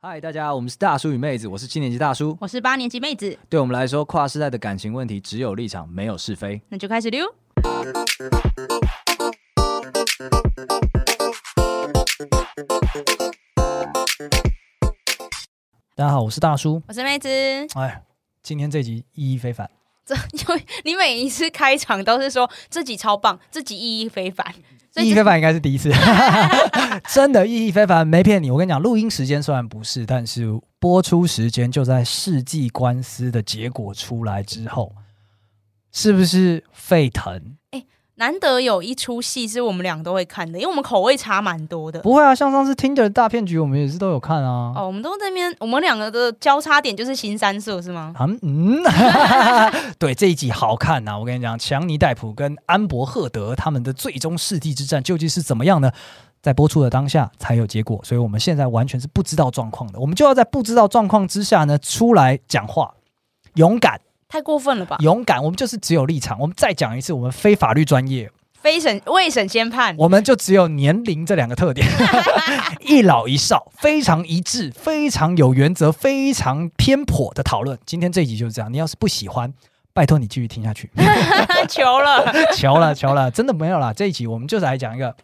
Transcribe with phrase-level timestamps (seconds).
[0.00, 3.36] 嗨，大家，我们是大叔与妹子，我是七年级大叔，我是八年级妹子。
[3.48, 6.62] 对我们来说，跨世代的感情问题只有立场，没有是非。
[6.68, 7.26] 那就开始溜。
[15.96, 17.28] 大家好，我是大叔，我是妹子。
[17.74, 18.00] 哎，
[18.40, 19.68] 今天这集意义非凡。
[20.06, 24.54] 这 因为你每一次开场都是说自己超棒，自己意义非凡。
[25.04, 25.90] 意义非凡应该是第一次，
[27.12, 28.50] 真的意义非凡，没骗你。
[28.50, 30.46] 我跟你讲，录音时间虽然不是，但是
[30.78, 34.94] 播出时间就在世纪官司的结果出来之后，
[35.92, 37.56] 是不是沸腾？
[37.72, 37.84] 欸
[38.18, 42.00] 难得有一出戏是我们俩都会看的，因为我们口味差蛮多的。
[42.00, 44.72] 不会啊，像上次 Tinder 大骗局，我们也是都有看啊。
[44.76, 48.12] 哦，我们都在那边，我们两个的交叉点就是新三色，是吗？
[48.18, 48.82] 嗯嗯，
[49.98, 51.18] 对，这一集好看呐、啊！
[51.18, 55.90] 我跟你讲，强尼戴普跟安伯赫德他们的最终世纪之战究竟是怎么样呢？
[56.42, 59.98] 在播出的当下才有结果，所以我们现在完全是不知道状况的。
[59.98, 62.94] 我们就要在不知道状况之下呢，出来讲话，
[63.54, 64.00] 勇敢。
[64.28, 64.98] 太过分了吧！
[65.00, 66.38] 勇敢，我们就是只有立场。
[66.38, 71.88] 我们再讲一次，我们非法律专业，非审未审先判，我们就只有年龄这两个特点，
[72.84, 77.78] 一老一少，非常一致，非常有原则，非常偏颇的讨论。
[77.86, 78.70] 今天这一集就是这样。
[78.70, 79.50] 你要是不喜欢，
[79.94, 80.90] 拜托你继续听下去。
[81.66, 83.94] 求了，求了，求了，真的没有啦。
[83.94, 85.16] 这一集我们就是来讲一个，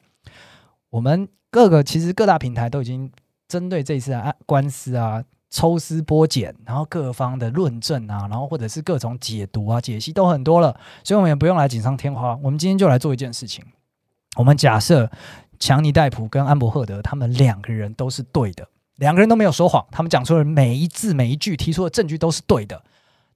[0.89, 3.13] 我们各个其实各大平台都已经
[3.47, 5.23] 针对这一次的案官司啊。
[5.55, 12.37] 抽丝剥茧，然后各方的论证啊，然后或者是各种解读啊、解析都很多了，所以我们也不用来锦上添花。
[12.43, 13.65] 我们今天就来做一件事情，
[14.37, 15.09] 我们假设
[15.61, 22.83] 强尼戴普跟安伯赫德他们两个人都是对的，两个人都没有说谎，他们讲出的每一字每一句提出的证据都是对的。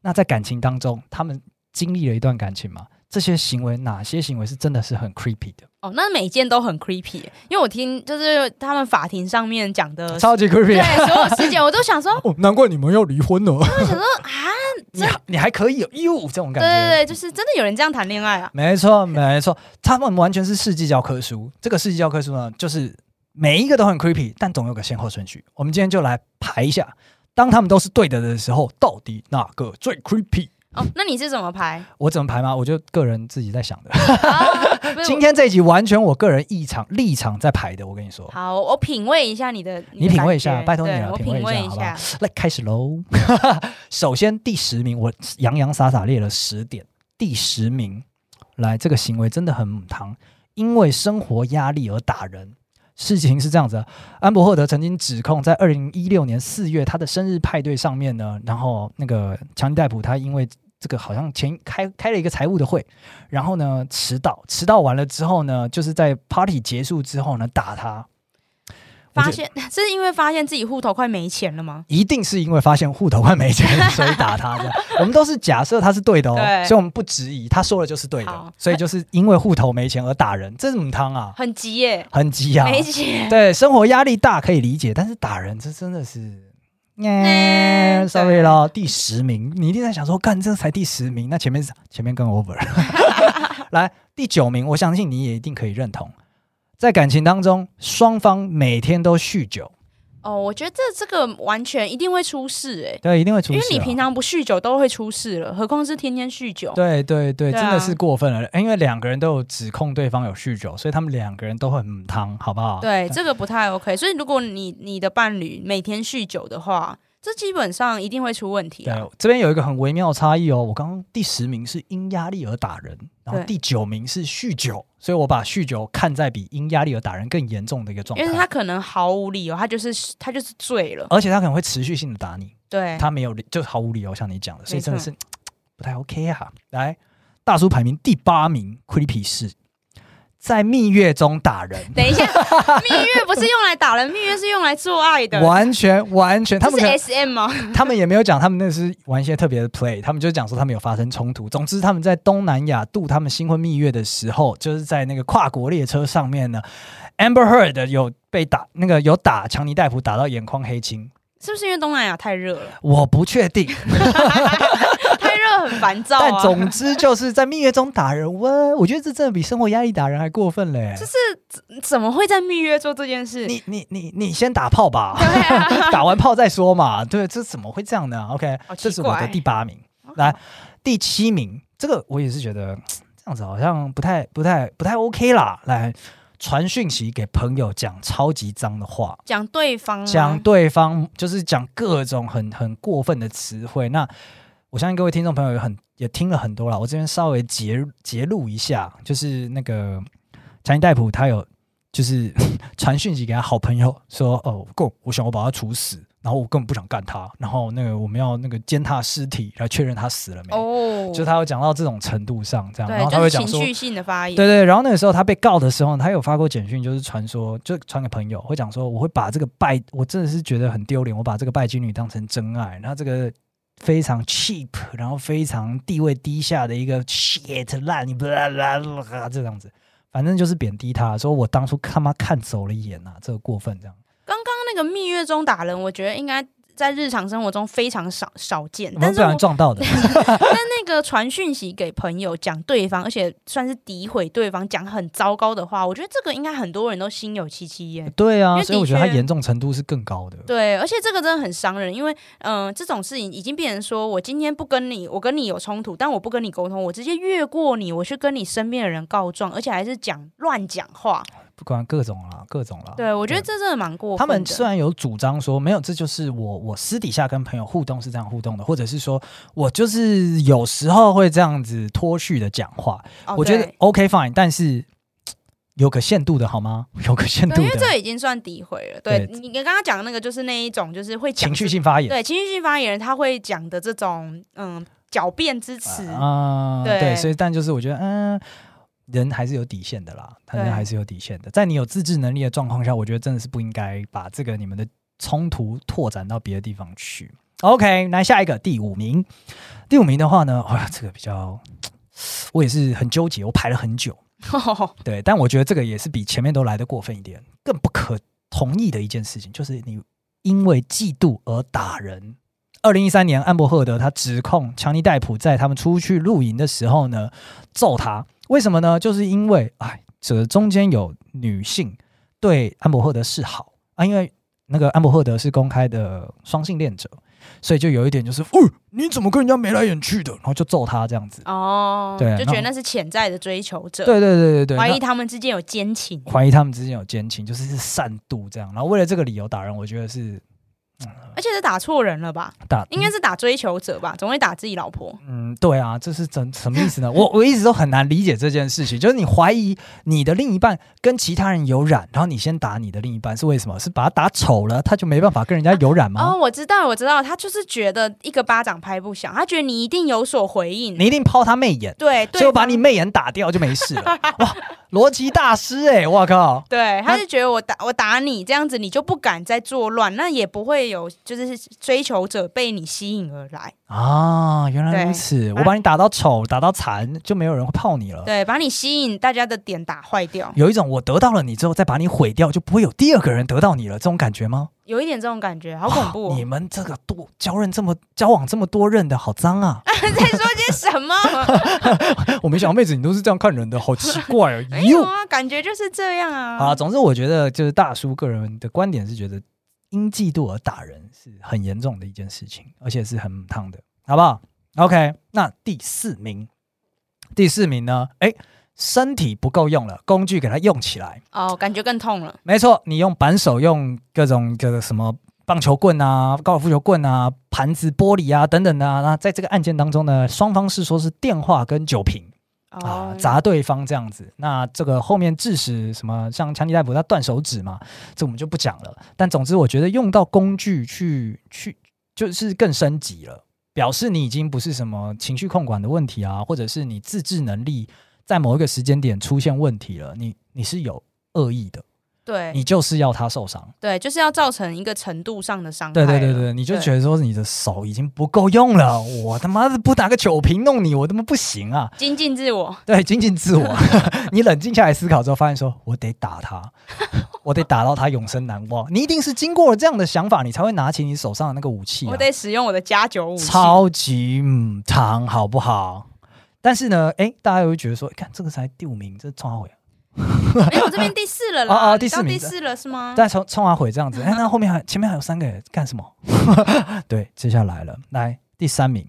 [0.01, 1.41] 那在感情当中，他们
[1.73, 2.89] 经历了一段感情吗？
[3.11, 5.67] 这些行为哪些行为是真的是很 creepy 的？
[5.81, 13.53] 哦，那每一件都很 creepy，因为我听就是他们法庭上面讲的超级 creepy，对所有事件我都想说， 哦，难怪你们要离婚了。
[13.53, 14.31] 我想说啊，
[14.93, 18.51] 你你还可以有呦这种感觉，对对对，就是真的有人这样谈恋爱啊？
[18.53, 21.51] 没错没错，他们完全是世纪教科书。
[21.61, 22.95] 这个世纪教科书呢，就是
[23.33, 25.45] 每一个都很 creepy，但总有个先后顺序。
[25.55, 26.95] 我们今天就来排一下，
[27.35, 30.49] 当他们都是对的的时候，到底哪个最 creepy？
[30.79, 31.83] 哦，那你是怎么排？
[31.99, 32.55] 我怎么排吗？
[32.55, 33.91] 我就个人自己在想的。
[33.91, 37.87] 啊、 今天这一集完全我个人立场立场在排的。
[37.87, 42.19] 我跟你说，好，我品味一下你的，你，的你品味一下，拜托你了，我品味一下，一下好不好？
[42.21, 42.99] 来开始喽。
[43.91, 46.87] 首先第十名，我洋洋洒洒列了十点。
[47.17, 48.05] 第十名，
[48.57, 50.15] 来，这个行为真的很母汤，
[50.55, 52.55] 因为生活压力而打人。
[52.95, 53.85] 事情是这样子，
[54.19, 60.49] 安伯赫德曾经指控，在二零一六年四月他的生日派对上面呢，然后那个强尼戴普他因为
[60.81, 62.87] 这个好像前开开了一个财务的会，
[63.29, 68.07] 然后呢迟到，迟到完了之后呢，就是在 party 结束之后呢打他。
[69.15, 71.85] 发现是因为发现自己户头快没钱了吗？
[71.89, 74.71] 一定是因为发现户头快没钱，所以打他的。
[75.01, 78.53] 我们都是假设他是对的哦，所以我们不质疑他说的就是对的。
[78.57, 81.33] 所以就是因为户头没钱而打人，这是什么汤啊？
[81.37, 83.29] 很急耶，很急啊，没钱。
[83.29, 86.21] 对，生活压力大可以理解，但是打人这真的是，
[88.09, 88.67] 嗯，sorry 咯。
[88.67, 92.57] 第十名，你一定在想说，干这才第十名，那前面是前面更 over。
[93.71, 96.11] 来，第九名，我相信你也一定可以认同。
[96.79, 99.73] 在感情当中，双方每天都酗酒。
[100.23, 102.99] 哦，我觉得这这个完全一定会出事哎、欸。
[103.01, 103.57] 对，一定会出事、啊。
[103.57, 106.73] 因为你平常不酗酒都会出事了，何况是天天酗酒。
[106.75, 108.49] 对对对，对啊、真的是过分了。
[108.55, 112.81] 因为两个人都有指控对方有酗酒，所以他们两个人都会很汤，好不好？
[112.81, 113.97] 对，这个不太 OK。
[113.97, 116.99] 所以如果你你的伴侣每天酗酒的话，
[117.29, 118.97] 这基本上一定会出问题、啊。
[118.97, 120.63] 对，这边有一个很微妙的差异哦。
[120.63, 124.85] 我刚刚第十名是因压力而打人，然后第九名是酗酒。
[124.99, 135.15] 所以我把酗酒看在比因压力而打人更严重的一个状态，因为他可能毫无理由，他就是他就是醉了，而且他可能会持续性的打你，对，他没有就毫无理由像你讲的，所以真的是。
[135.77, 136.53] 不太 OK 啊。
[136.71, 136.97] 来，
[137.45, 139.53] 大叔排名第八名，creepy 是。
[140.39, 141.81] 在蜜月中打人？
[141.95, 145.41] 等一下，蜜月不是用来打人，蜜月是用来做爱的。
[145.41, 147.53] 完全完全，他们是 SM 吗？
[147.75, 151.49] 他们也没有讲，他们那是玩一些特别的 play，他们就讲说他们有发生冲突。
[151.49, 156.63] 总之，他们在东南亚度他们新婚蜜月的时候，就是在那个跨国列车上面呢。
[157.19, 161.11] Amber Heard 有被打，那个有打强尼戴普打到眼眶黑青，
[161.45, 162.61] 是不是因为东南亚太热了？
[162.81, 163.69] 我不确定。
[165.61, 170.95] 很烦躁、啊，但总之就是在蜜月中打人，我我觉得这真的比生活压力打人还过分嘞。
[170.99, 171.13] 就是
[171.83, 173.47] 怎么会在蜜月做这件事？
[173.47, 177.05] 你你你你先打炮吧，啊、 打完炮再说嘛。
[177.05, 179.79] 对，这怎么会这样呢？OK，这是我的第八名。
[180.17, 180.35] 来，
[180.83, 182.77] 第七名，这个我也是觉得
[183.17, 185.61] 这样子好像不太不太不太 OK 啦。
[185.65, 185.93] 来，
[186.39, 193.89] 传讯息给朋友讲超级脏的话，讲对方，讲对方就是讲各种很很过分的词汇。
[193.91, 194.09] 那
[194.71, 200.03] 我相信各位听众朋友也很也听了很多了，我这边稍微截截录一下，就是那个
[200.65, 201.47] 强尼戴普他有
[201.93, 202.33] 就是
[202.77, 206.03] 传讯息给他好朋友说，哦，够，我想我把他处死。
[206.21, 210.55] 然后我根本不想干他，然后那个我们要那个践踏尸体来确认他死了没？
[210.55, 214.65] 哦，就他有讲到这种程度上，这样，然后他会讲说情绪性的发言，对对。
[214.65, 223.33] 然后那个时候他被告的时候，他有发过简讯，就是传说，就传给朋友，会讲说，我会把这个拜，我真的是觉得很丢脸，我把这个拜金女当成真爱，然后这个
[223.81, 229.71] 非常 cheap，然后非常地位低下的一个 shit 烂，你不啦啦啦这样子，
[230.11, 233.95] 反正就是贬低他，说我当初他妈看走了眼啊，这个过分这样。
[234.25, 236.47] 刚刚那个蜜月中打人，我觉得应该
[236.79, 239.85] 在日常生活中非常少少见，但是不然撞到的。
[240.25, 248.09] 但那个传讯息给朋友讲对方，而且算是诋毁对方，讲很糟糕的话，我觉得这个应该很多人都心有戚戚焉。
[248.13, 250.37] 对啊，所以我觉得它严重程度是更高的。
[250.47, 261.25] 对，而且这个真的很伤人，因为嗯、呃，这种事情已经变成说我今天不跟你，我跟你有冲突，但我不跟你沟通，我直接越过你，我去跟你身边的人告状，而且还是讲乱讲话。
[261.59, 262.95] 不管各种啦，各种啦。
[262.97, 264.19] 对，我觉得这真的蛮过分。
[264.19, 269.21] 他们虽然有主张说没有，这就是我我私底下跟朋友互动是这样互动的，或者是说
[269.55, 273.05] 我就是有时候会这样子脱序的讲话。
[273.27, 274.85] 哦、我觉得 OK fine，但是
[275.75, 276.87] 有个限度的好吗？
[277.05, 279.01] 有个限度的，因为这已经算诋毁了。
[279.01, 282.09] 对，你你刚刚讲的那个就是那一种，就是会情绪性发言。
[282.09, 288.41] 对，情绪性发言人他会讲的这种嗯狡辩之词啊、呃，对，所以但就是我觉得嗯。
[289.11, 291.51] 人还是有底线的啦，他人还是有底线的。
[291.51, 294.87] 在你有自制能力的状况下，我觉得真的是不应该把这个你们的
[295.19, 297.35] 冲突拓展到别的地方去。
[297.63, 299.25] OK，来下一个第五名。
[299.89, 301.59] 第五名的话呢，哇，这个比较，
[302.53, 304.17] 我也是很纠结，我排了很久。
[305.03, 308.19] 对，但我觉得这个也是比前面都来的过分一点，更不可
[308.51, 310.01] 同意的一件事情，就是你
[310.43, 312.37] 因为嫉妒而打人。
[312.83, 317.31] 二零一三年，安伯赫德他指控强尼戴普在他们出去露营的时候呢，
[317.73, 318.25] 揍他。
[318.49, 318.99] 为什么呢？
[318.99, 321.97] 就是因为，哎，这中间有女性
[322.41, 324.33] 对安伯赫德示好啊，因为
[324.67, 327.09] 那个安伯赫德是公开的双性恋者，
[327.63, 328.49] 所以就有一点就是，哦，
[328.91, 330.33] 你怎么跟人家眉来眼去的？
[330.33, 331.41] 然后就揍他这样子。
[331.45, 334.05] 哦，对，就觉得那是潜在的追求者。
[334.05, 338.71] 对对对对对，怀疑他们之间有奸情，怀疑他们之间有奸情，就是是善妒这样。
[338.73, 340.41] 然后为了这个理由打人，我觉得是。
[341.37, 342.53] 而且是打错人了吧？
[342.69, 344.13] 打应该是打追求者吧？
[344.19, 345.17] 总会打自己老婆。
[345.29, 347.09] 嗯，对啊，这是怎什么意思呢？
[347.15, 353.79] 我我一直都很难理解这件事情，就是你怀疑你的另一半跟其他人有染，然后你先打你的另一半，是为什么？
[353.79, 356.21] 是把他打丑了，他就没办法跟人家有染吗？
[356.21, 364.03] 啊、哦，我知道，我知道，他就是觉得一个巴掌拍不响，他觉得你一定有所回应，你一定抛他媚眼，对，所以我把你媚眼打掉就没事了。
[364.41, 364.57] 哇，
[364.91, 366.65] 逻辑大师哎、欸，我靠！
[366.69, 371.09] 对，他就觉得我打我打你这样子，你就不敢再作乱，那也不会有。
[371.25, 374.69] 就是追求者被你吸引而来啊！
[374.71, 378.23] 原来如此，我把你打到丑、打到残，就没有人会泡你了。
[378.25, 380.51] 对，把你吸引，大家的点打坏掉。
[380.55, 384.69] 有一种我得到了你之后，再把你毁掉，就不会有第二个人得到你了，这种感觉吗？
[384.89, 386.35] 有一点这种感觉，好恐怖、哦！
[386.35, 389.83] 你们这个多交任这么交往这么多任的，好脏啊！
[389.87, 391.15] 在说些什么？
[392.43, 394.65] 我没想到妹子你都是这样看人的，好奇怪啊！
[394.73, 396.57] 没有啊，感觉就是这样啊。
[396.57, 399.41] 啊，总之我觉得就是大叔个人的观点是觉得。
[399.91, 404.43] 因嫉妒而打人是很严重的一件事情，而且是很烫的，好不好
[404.77, 406.47] ？OK，那第四名，
[407.35, 408.07] 第四名呢？
[408.19, 408.35] 哎，
[408.79, 412.35] 身体不够用了，工具给它用起来哦，感觉更痛了。
[412.43, 419.03] 没错，你用扳手，用各种各个什么棒球棍啊、高尔夫球棍啊、盘子、玻璃啊等等的啊。
[419.03, 422.25] 那在这个案件当中呢，双方是说是电话跟酒瓶。
[422.71, 426.31] 啊，砸对方这样子，那这个后面致使什么？
[426.31, 427.81] 像强尼大夫他断手指嘛，
[428.15, 428.95] 这我们就不讲了。
[429.17, 431.79] 但总之，我觉得用到工具去去，
[432.15, 437.89] 就是更升级了，表示你已经不是什么情绪控管的问题啊，或者是你自制能力
[438.29, 441.83] 在某一个时间点出现问题了，你你是有恶意的。
[442.27, 445.95] 对，你就是要他受伤，对，就是要造成一个程度上的伤害。
[445.95, 451.91] 对对对对，你就觉得说你的手已经不够用了， 我他妈的不打个酒瓶弄你，我他妈不行啊！
[451.97, 453.75] 精进自我，对，精进自我。
[454.31, 456.63] 你冷静下来思考之后，发现说我得打他，
[457.43, 458.93] 我得打到他永生难忘。
[458.93, 462.11] 你一定是经过了这样的想法，你才会拿起你手上的那个武器啊。
[462.11, 466.05] 我得使用我的加九武器，超级嗯长，好不好？
[466.61, 469.71] 但是呢，哎，大家又会觉得说，看这个才第五名，这冲阿悔。
[470.19, 471.75] 哎，我这边第四了啦！
[471.75, 473.15] 啊 啊，第四名，第四了是吗？
[473.17, 476.05] 再冲冲阿悔这样子，哎，那后面还前面还有三个干什么？
[477.07, 479.09] 对，接下来了，来第三名，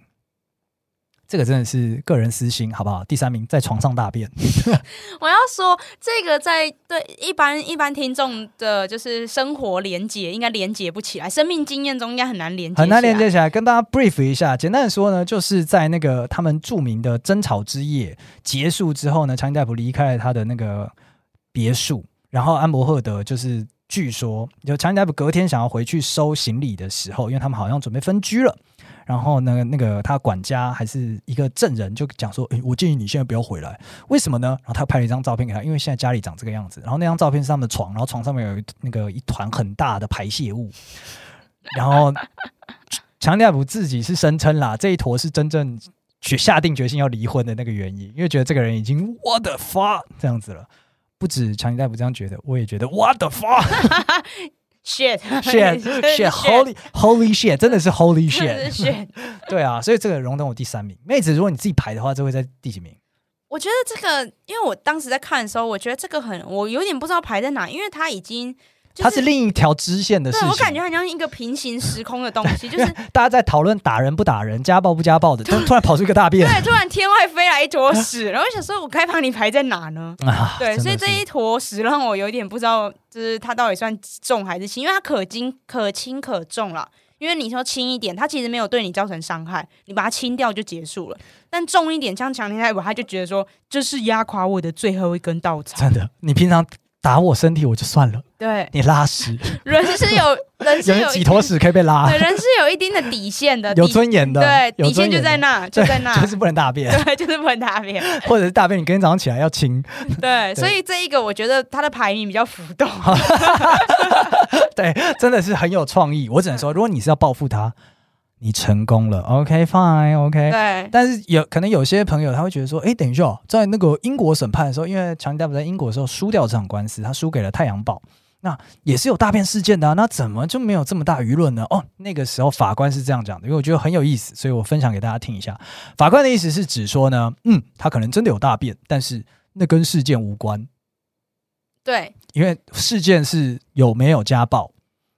[1.29, 3.03] 这个真的是个人私心，好不好？
[3.03, 4.27] 第三名在床上大便。
[5.21, 13.48] 我要说，这个在对一般一般听众的，就是生活连接，应该连接不起来，生命经验中应该很难连接，很难连接起来。
[13.48, 20.91] 跟大家 brief 一下，简单的说呢，就是在那个他们著名的争吵之夜结束之后呢，强尼戴普离开了他的那个
[21.51, 28.57] 别墅，然后安伯赫德就是据说，就强尼戴普隔天想要回去收行李的时候，因为他们好像准备分居了。
[29.09, 36.79] 然后呢，那个他管家还是一个证人，就讲说：“诶，我建议你现在不要回来，为什么呢？”然后他拍了一张照片给他，因为现在家里长这个样子。
[36.81, 40.69] 然后那张照片是他们的床，然后床上面有那个一团很大的排泄物。
[41.75, 42.13] 然后
[43.19, 45.79] 强尼戴普自己是声称啦，这一坨是真正
[46.21, 50.67] 决下定决心要离婚的那个原因，因为觉得这个人已经 what the fuck 这样子了。
[51.17, 53.65] 不止强尼戴普这样觉得，我也觉得 what the fuck。
[54.89, 55.79] shit shit
[56.17, 59.08] shit holy holy shit 真的是 holy shit，shit
[59.48, 60.98] 对啊，所以这个荣登我第三名。
[61.05, 62.96] 妹子，如果你自己排的话，这会在第几名？
[63.50, 68.55] 我觉得这个，因为我当时在看的时候，我觉得这个很，我有点不知道排在哪，因为它已经。
[68.96, 80.15] 它是另一条支线的事情，对，我感觉好像一个平行时空的东西，就是 大家在讨论打人不打人、家暴不家暴的，突突然跑出一个大便，对，突然天外飞来一坨屎，然后我想说，我该把你排在哪呢？
[80.27, 86.89] 啊、对，所以这一坨屎让我有点不知道，就是它到底算重还是轻，因为它可轻可轻可重了。
[87.19, 91.17] 因为你说轻一点，它其实没有对你造成伤害，你把它清掉就结束了。
[91.50, 95.77] 但重一点，像强尼戴普，他就觉得说，这是压垮我的最后一根稻草。
[95.77, 96.65] 真的，你平常。
[97.01, 98.68] 打我身体我就算了，对。
[98.74, 109.82] 你拉屎，人是有人是有， 有几坨屎可以被拉，对，人是有一定的底线的， 有尊严的，对，底线就在那，就在那，就是不能大便，对，就是不能大便， 或者是大便你隔天早上起来要清，
[110.20, 110.56] 对，对。
[110.56, 112.89] 所以这一个我觉得它的排名比较浮动，
[114.75, 117.74] 对，真的是很有创意，我只能说，如果你是要报复他。
[118.41, 120.51] 你成功了，OK fine，OK。
[120.51, 128.01] 对，但是有可能有些朋友他会觉得说，哎，等一下，在那个英国审判的时候，因为强尼戴普在英国的时候输掉这场官司，他输给了《太阳报》，
[128.39, 131.65] 那也是有大便事件的啊，那怎么就没有这么大舆论呢？
[131.69, 135.60] 哦，那个时候法官是这样讲的，因为我觉得很有意思，所以我分享给大家听一下。
[135.98, 140.65] 法官的意思是指说呢，嗯，他可能真的有大便，但是那跟事件无关。
[141.84, 144.72] 对，因为事件是有没有家暴，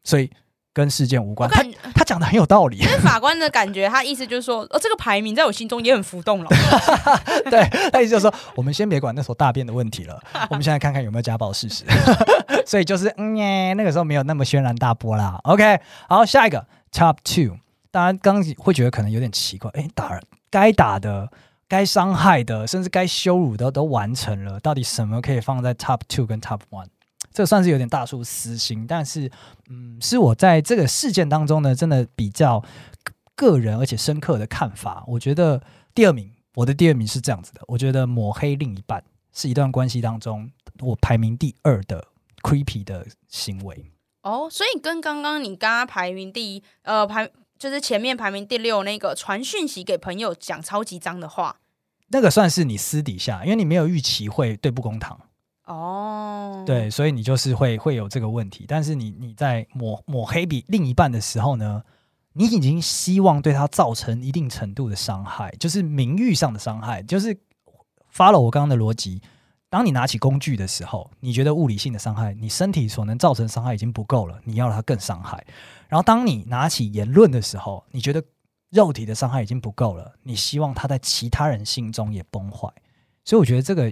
[0.03, 0.31] 所以。
[0.73, 1.61] 跟事件无关，他
[2.01, 2.77] 他讲的很有道理。
[2.77, 6.49] 因为法官的感觉，他意思就是说，哦，这个排名在我心中也很浮动了。
[7.45, 11.83] 对，他意思就是说，我们先别管那所大便的问题了， 我们现在看看有没有家暴事实。
[12.65, 15.39] 所以就是，嗯耶，那个时候没有那么轩然大波啦。
[15.43, 15.79] OK，
[16.09, 17.57] 好，下一个 Top Two，
[17.91, 21.29] 当然刚刚会觉得可能有点奇怪，哎，打人该打的、
[21.67, 26.87] 该伤害的，甚至该羞辱的都完成了，到底什么可以放在 Top Two 跟 Top One？
[27.33, 29.31] 这算是有点大叔私心，但是，
[29.69, 32.63] 嗯，是我在这个事件当中呢，真的比较
[33.35, 35.03] 个人而且深刻的看法。
[35.07, 35.61] 我觉得
[35.95, 42.05] 第二名，我的第二名是这样子的：我觉得抹黑另一半是一段关系当中我排名第二的
[42.41, 43.91] creepy 的行为。
[44.23, 51.57] 哦，所以跟刚刚你刚刚排名第一，呃，排就是前面排名第六那个传讯息给朋友讲超级脏的话，
[52.09, 55.19] 那个算是你私底下，因为你没有预期会对簿公堂。
[55.65, 56.30] 哦，
[56.65, 61.83] 对，所以你就是会会有这个问题，但是你你在抹抹黑比另一半的时候呢，
[62.33, 67.35] 你已经希望对他造成一定程度的伤害，就是名誉上的伤害，就是
[68.09, 69.21] 发了我刚刚的逻辑。
[69.69, 75.43] 当你拿起工具的时候，你觉得物理性的伤害，你身体所能造成伤害已经不够了，你要他更伤害。
[75.87, 78.23] 然后当你拿起言论的时候，你觉得
[78.69, 82.69] 肉体的伤害已经不够了，你希望他在其他人心中也崩坏。
[83.25, 83.91] 所以我觉得这个。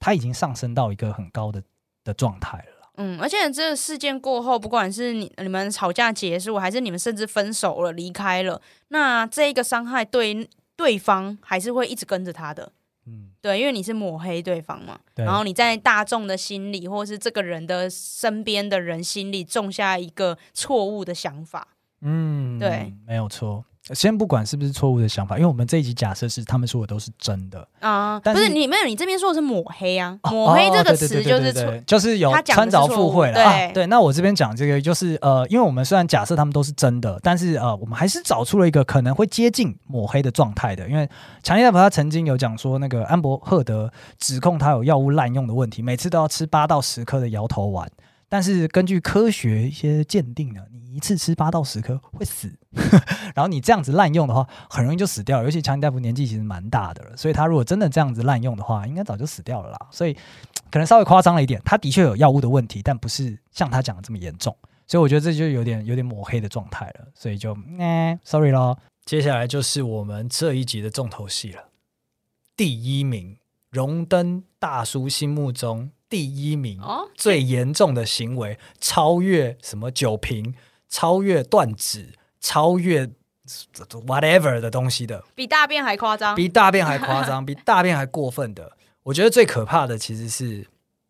[0.00, 1.60] 他已经上升到一个很高的
[2.08, 2.90] 的状态了。
[2.96, 12.72] 嗯，而且这个事件过后，不管是你你们吵架结束，还是你们甚至分手了、离开了，那这一个伤害对对方还是会一直跟着他的。
[13.06, 21.68] 嗯，对，因为你是抹黑对方嘛，然后你在大众的心里，或是这个人的身边的人心里种下一个错误的想法。
[22.00, 23.64] 嗯，对，没有错。
[23.94, 33.72] 先不管是不是错误的想法，因为我们这一集假设是他们说的都是真的啊，但是，不是你没有，你这边说的是抹黑啊，抹黑这个词就是错，就是有穿凿附会了对、啊。
[33.72, 41.08] 对，那我这边讲这个就是呃，因为我们虽然假设他们都是真的，但是呃，我们还是找出了一个可能会接近抹黑的状态的，因为
[41.42, 47.88] 强尼戴普他曾经有讲说，那个安伯赫德指控他有药物滥用的问题，每次都要吃八到十颗的摇头丸。
[48.28, 52.52] 但是根据科学一些鉴定呢，你一次吃八到十颗会死，
[53.34, 55.42] 然后你这样子滥用的话，很容易就死掉。
[55.42, 59.78] 尤其强尼戴夫年纪其实蛮大的了，所以他如果真的这样子滥用的话，应该早就死掉了啦。
[59.90, 60.12] 所以
[60.70, 64.54] 可能稍微夸张了一点，他的确有药物的问题，但不是像他讲的这么严重。
[64.86, 67.08] 所以我觉得这就有点有点抹黑的状态了。
[67.14, 68.78] 所以就，哎，sorry 咯。
[69.04, 71.68] 接下来就是我们这一集的重头戏了。
[72.56, 73.38] 第一名，
[73.70, 80.54] 荣登大叔心目中第一名，哦，最严重的行为，超越什么酒瓶，
[80.88, 83.10] 超越断指，超越
[84.06, 88.76] whatever 的东西的，比大便还夸张，比大便还夸张， 比大便还过分的。
[89.04, 90.66] 我觉得最可怕的其实是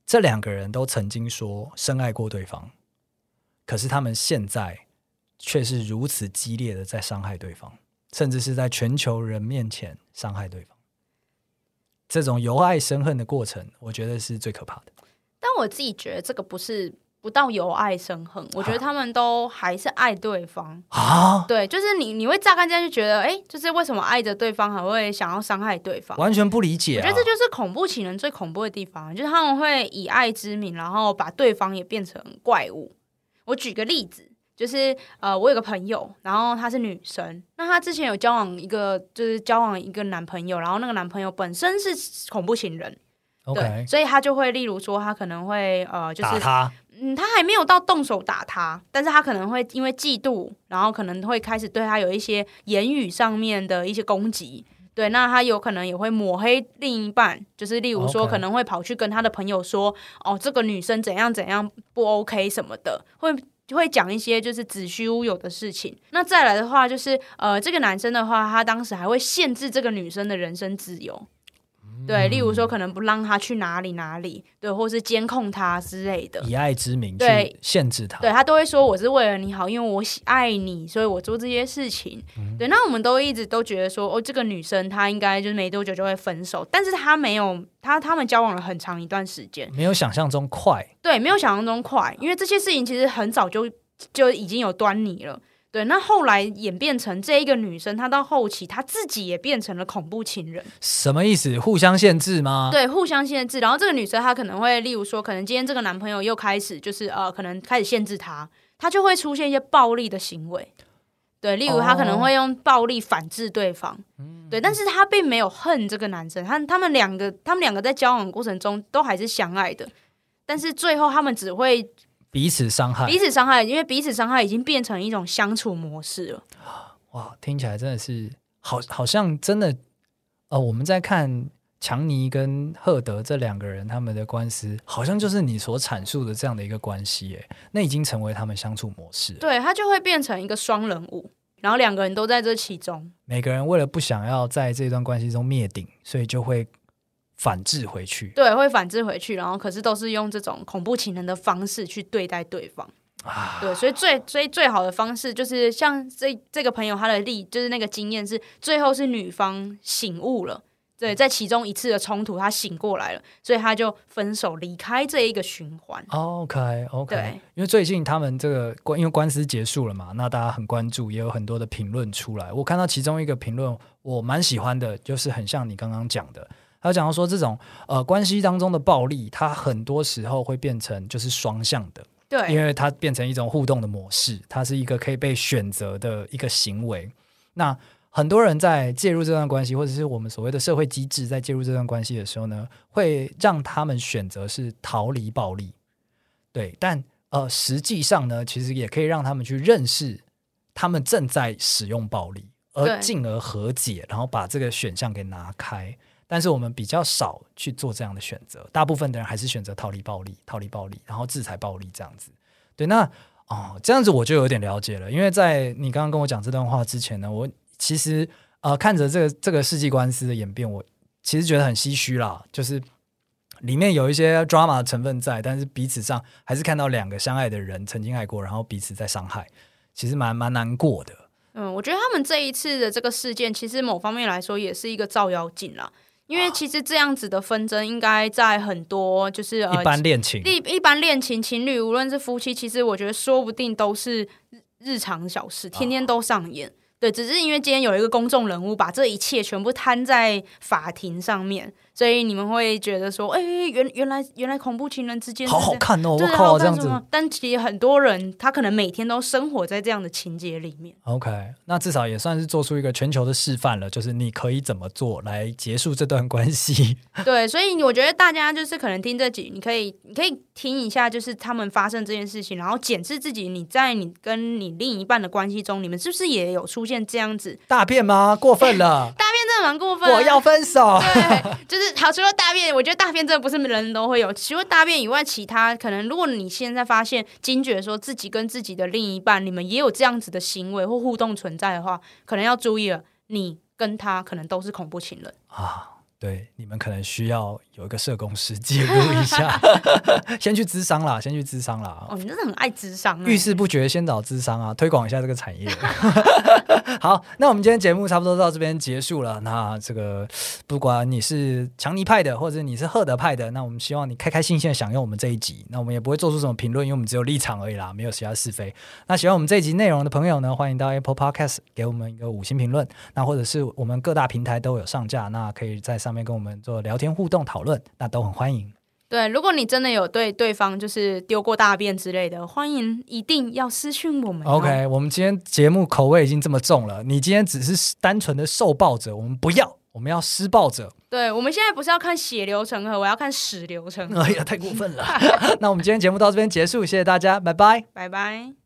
[0.07, 2.71] 这两个人都曾经说深爱过对方，
[3.67, 4.87] 可是他们现在
[5.39, 7.73] 却是如此激烈的在伤害对方。
[8.15, 10.78] 甚至是在全球人面前伤害对方，
[12.09, 14.93] 这种由爱生恨的过程，我觉得是最可怕的。
[15.39, 21.45] 但我自己觉得这个不是不到由爱生恨，我觉得他们都还是爱对方啊。
[21.47, 26.17] 对，就是你你会乍看之下就觉得，哎，就是为什么爱着对方还会想要伤害对方？
[26.19, 27.03] 完全不理解啊。
[27.03, 32.97] 我觉得这就是恐怖情人最恐怖的地方，就是他们会以爱之名，然后把对方也变成怪物。
[33.45, 34.31] 我举个例子。
[34.59, 41.91] 就是呃，我有个朋友，然后她是女生，那她之前有交往一个，就是交往一个男朋友，然后那个男朋友本身是
[42.29, 42.99] 恐怖情人.
[43.55, 63.33] 对，所以她就会例如说，她可能会呃，就是打他，嗯，他还没有到动手打他，但是他可能会因为嫉妒，然后可能会开始对他有一些言语上面的一些攻击，对，那他有可能也会抹黑另一半，就是例如说可能会跑去跟他的朋友说.哦，这个女生怎样怎样不 OK 什么的，会。
[63.69, 65.95] 就会讲一些就是子虚乌有的事情。
[66.11, 71.27] 那再来的话，就是呃，这个男生的话，他当时还会限制这个女生的人身自由。
[72.09, 78.19] 对，例如说可能不让他去哪里哪里，对，或是监控他之类的，以爱之名去限制他。
[78.21, 82.21] 对，他都会说我是为了你好，因为我喜爱你，所以我做这些事情。
[82.39, 90.87] 嗯、对，那我们都一直都觉得说，哦，这个女生她应该就是没多久就会分手，但是她没有，她他们交往了很长一段时间，没有想象中快。
[91.03, 93.71] 对，没有想象中快，因为这些事情其实很早就
[94.13, 95.39] 就已经有端倪了。
[95.71, 101.59] 对，那后来演变成这一个女生，她到后期她自己也变成了恐怖情人，什么意思？
[101.59, 102.71] 互相限制吗？
[102.73, 103.61] 对，互相限制。
[103.61, 108.49] 然后这个女生她可能会，例如说，可能今天这个男朋友又开始就是呃，可能开始限制她，
[108.79, 110.73] 她就会出现一些暴力的行为。
[111.39, 113.93] 对，例如她可能会用暴力反制对方。
[114.17, 119.87] 哦、对，但是她并没有恨这个男生，他他们两个，他们两个在交往过程中都还是相爱的，
[120.47, 121.91] 但是最后他们只会。
[122.31, 126.45] 彼此伤害，彼此伤害，因为彼此伤害已经变成一种相处模式了。
[127.13, 129.75] 哇，听起来真的是好，好像真的。
[130.51, 139.35] 呃，我们在看强尼跟赫德这两个人他们的官司，好像就是你所阐述的这样的一个关系，哎，那已经成为他们相处模式。
[139.35, 143.13] 对，他就会变成一个双人舞，然后两个人都在这其中。
[143.27, 146.67] 每个人为了不想要在这段关系中灭顶，所以就会。
[147.39, 152.87] 反制回去，对，会反制回去，然后可是都是用这种恐怖情人的方式去对待对方，
[153.23, 160.61] 啊、对，所以最所以最好的方式就是像这这个朋友他的例，就是那个经验是最后是女方醒悟了，
[160.99, 166.05] 对，在其中一次的冲突他醒过来了，所以他就分手离开这一个循环。
[166.09, 172.53] OK OK，因为最近他们这个官因为官司结束了嘛，那大家很关注，也有很多的评论出来。
[172.53, 176.49] 我看到其中一个评论，我蛮喜欢的，就是很像你刚刚讲的。
[176.81, 187.11] 他讲到说，这种呃关系当中的暴力，它很多时候会变成就是双向的，对，因为它变成一种互动的模式，它是一个可以被选择的一个行为。
[187.55, 187.77] 那
[188.11, 195.75] 很多人在介入这段关系，或者是我们所谓的社会机制在介入这段关系的时候呢，会让他们选择是逃离暴力，
[196.53, 200.21] 对，但呃实际上呢，其实也可以让他们去认识
[200.75, 205.97] 他们正在使用暴力，而进而和解，然后把这个选项给拿开。
[206.29, 212.31] 但是我们比较少去做这样的选择，大部分的人还是选择逃离暴力、逃离暴力，然后制裁暴力这样子。
[212.77, 213.11] 对，那
[213.47, 215.11] 哦，这样子我就有点了解了。
[215.11, 218.29] 因为在你刚刚跟我讲这段话之前呢，我其实
[218.61, 220.85] 呃看着这个这个世纪官司的演变，我
[221.23, 222.45] 其实觉得很唏嘘啦。
[222.53, 222.81] 就是
[223.61, 229.49] 里面有一些 drama 的成分在，但是彼此上还是看到两个相爱的人曾经爱过，然后彼此在伤害，
[229.95, 231.15] 其实蛮蛮难过的。
[231.55, 235.91] 嗯，我觉得他们这一次的这个事件，其实某方面来说也是一个照妖镜啦。
[236.29, 244.29] 因为其实这样子的纷争，应该在很多就是一般恋情，一一般恋情情侣，无论是夫妻，其实我觉得说不定都是
[244.79, 246.71] 日常小事，天天都上演。
[247.01, 256.89] 对，只是因为今天有一个公众人物把这一切全部摊在法庭上面，所以你们会觉得说，哎、欸，原原来原来恐怖情人之间好好看哦，我靠，好这样子。
[257.11, 260.95] 但其实很多人他可能每天都生活在这样的情节里面。
[261.03, 261.29] OK，
[261.65, 266.99] 那至少也算是做出一个全球的示范了，就是你可以怎么做来结束这段关系。
[267.25, 278.39] 对，所以我觉得大家就是可能听这集，你可以你可以听一下，就是他们发生这件事情，然后检视自己，你在你跟你另一半的关系中，你们是不是也有出现这样子大便吗？
[278.41, 280.15] 过分了， 大便真的蛮过分。
[280.15, 281.01] 我要分手。
[281.01, 282.75] 对，就是好，除了大便。
[282.75, 295.95] 我觉得大便真的不是人人都会有，除了大便以外，其他可能，如果你现在发现惊觉说自己跟自己的另一半，你们也有这样子的行为或互动存在的话，可能要注意了，你跟他可能都是恐怖情人啊。
[296.19, 299.57] 对，你们可能需要有一个社工师介入一下，
[300.41, 302.05] 先去咨商啦，先去咨商啦。
[302.11, 305.71] 哦，你真的很爱咨商，遇事不决先找咨商啊，推广一下这个产业。
[307.01, 309.39] 好，那我们今天节目差不多到这边结束了。
[309.43, 310.27] 那这个
[310.67, 315.65] 不管你是强尼派的，或者你是赫德派的，那我们希望你开开心心的享用我们这一集。
[315.69, 318.75] 那我们也不会做出什么评论，因为我们只有立场而已啦，没有其他是非。
[319.07, 322.85] 那喜欢我们这一集内容的朋友呢，欢迎到 Apple Podcast 给我们一个五星评论。
[323.15, 327.68] 那或者是我们各大平台都有上架，那可以在上面跟我们做聊天互动讨论，
[327.99, 328.73] 那都很欢迎。
[329.09, 334.47] 对，如果你真的有对对方就是丢过大便之类的，欢迎一定要私讯我们。
[334.47, 340.93] OK，我们今天节目口味已经这么重了，你今天只是单纯的受暴者，我们不要，我们要施暴者。
[341.09, 344.21] 对，我们现在不是要看血流成河，我要看屎流成河。
[344.29, 345.03] 哎呀，太过分了！
[345.59, 348.59] 那我们今天节目到这边结束，谢谢大家，拜拜，拜拜。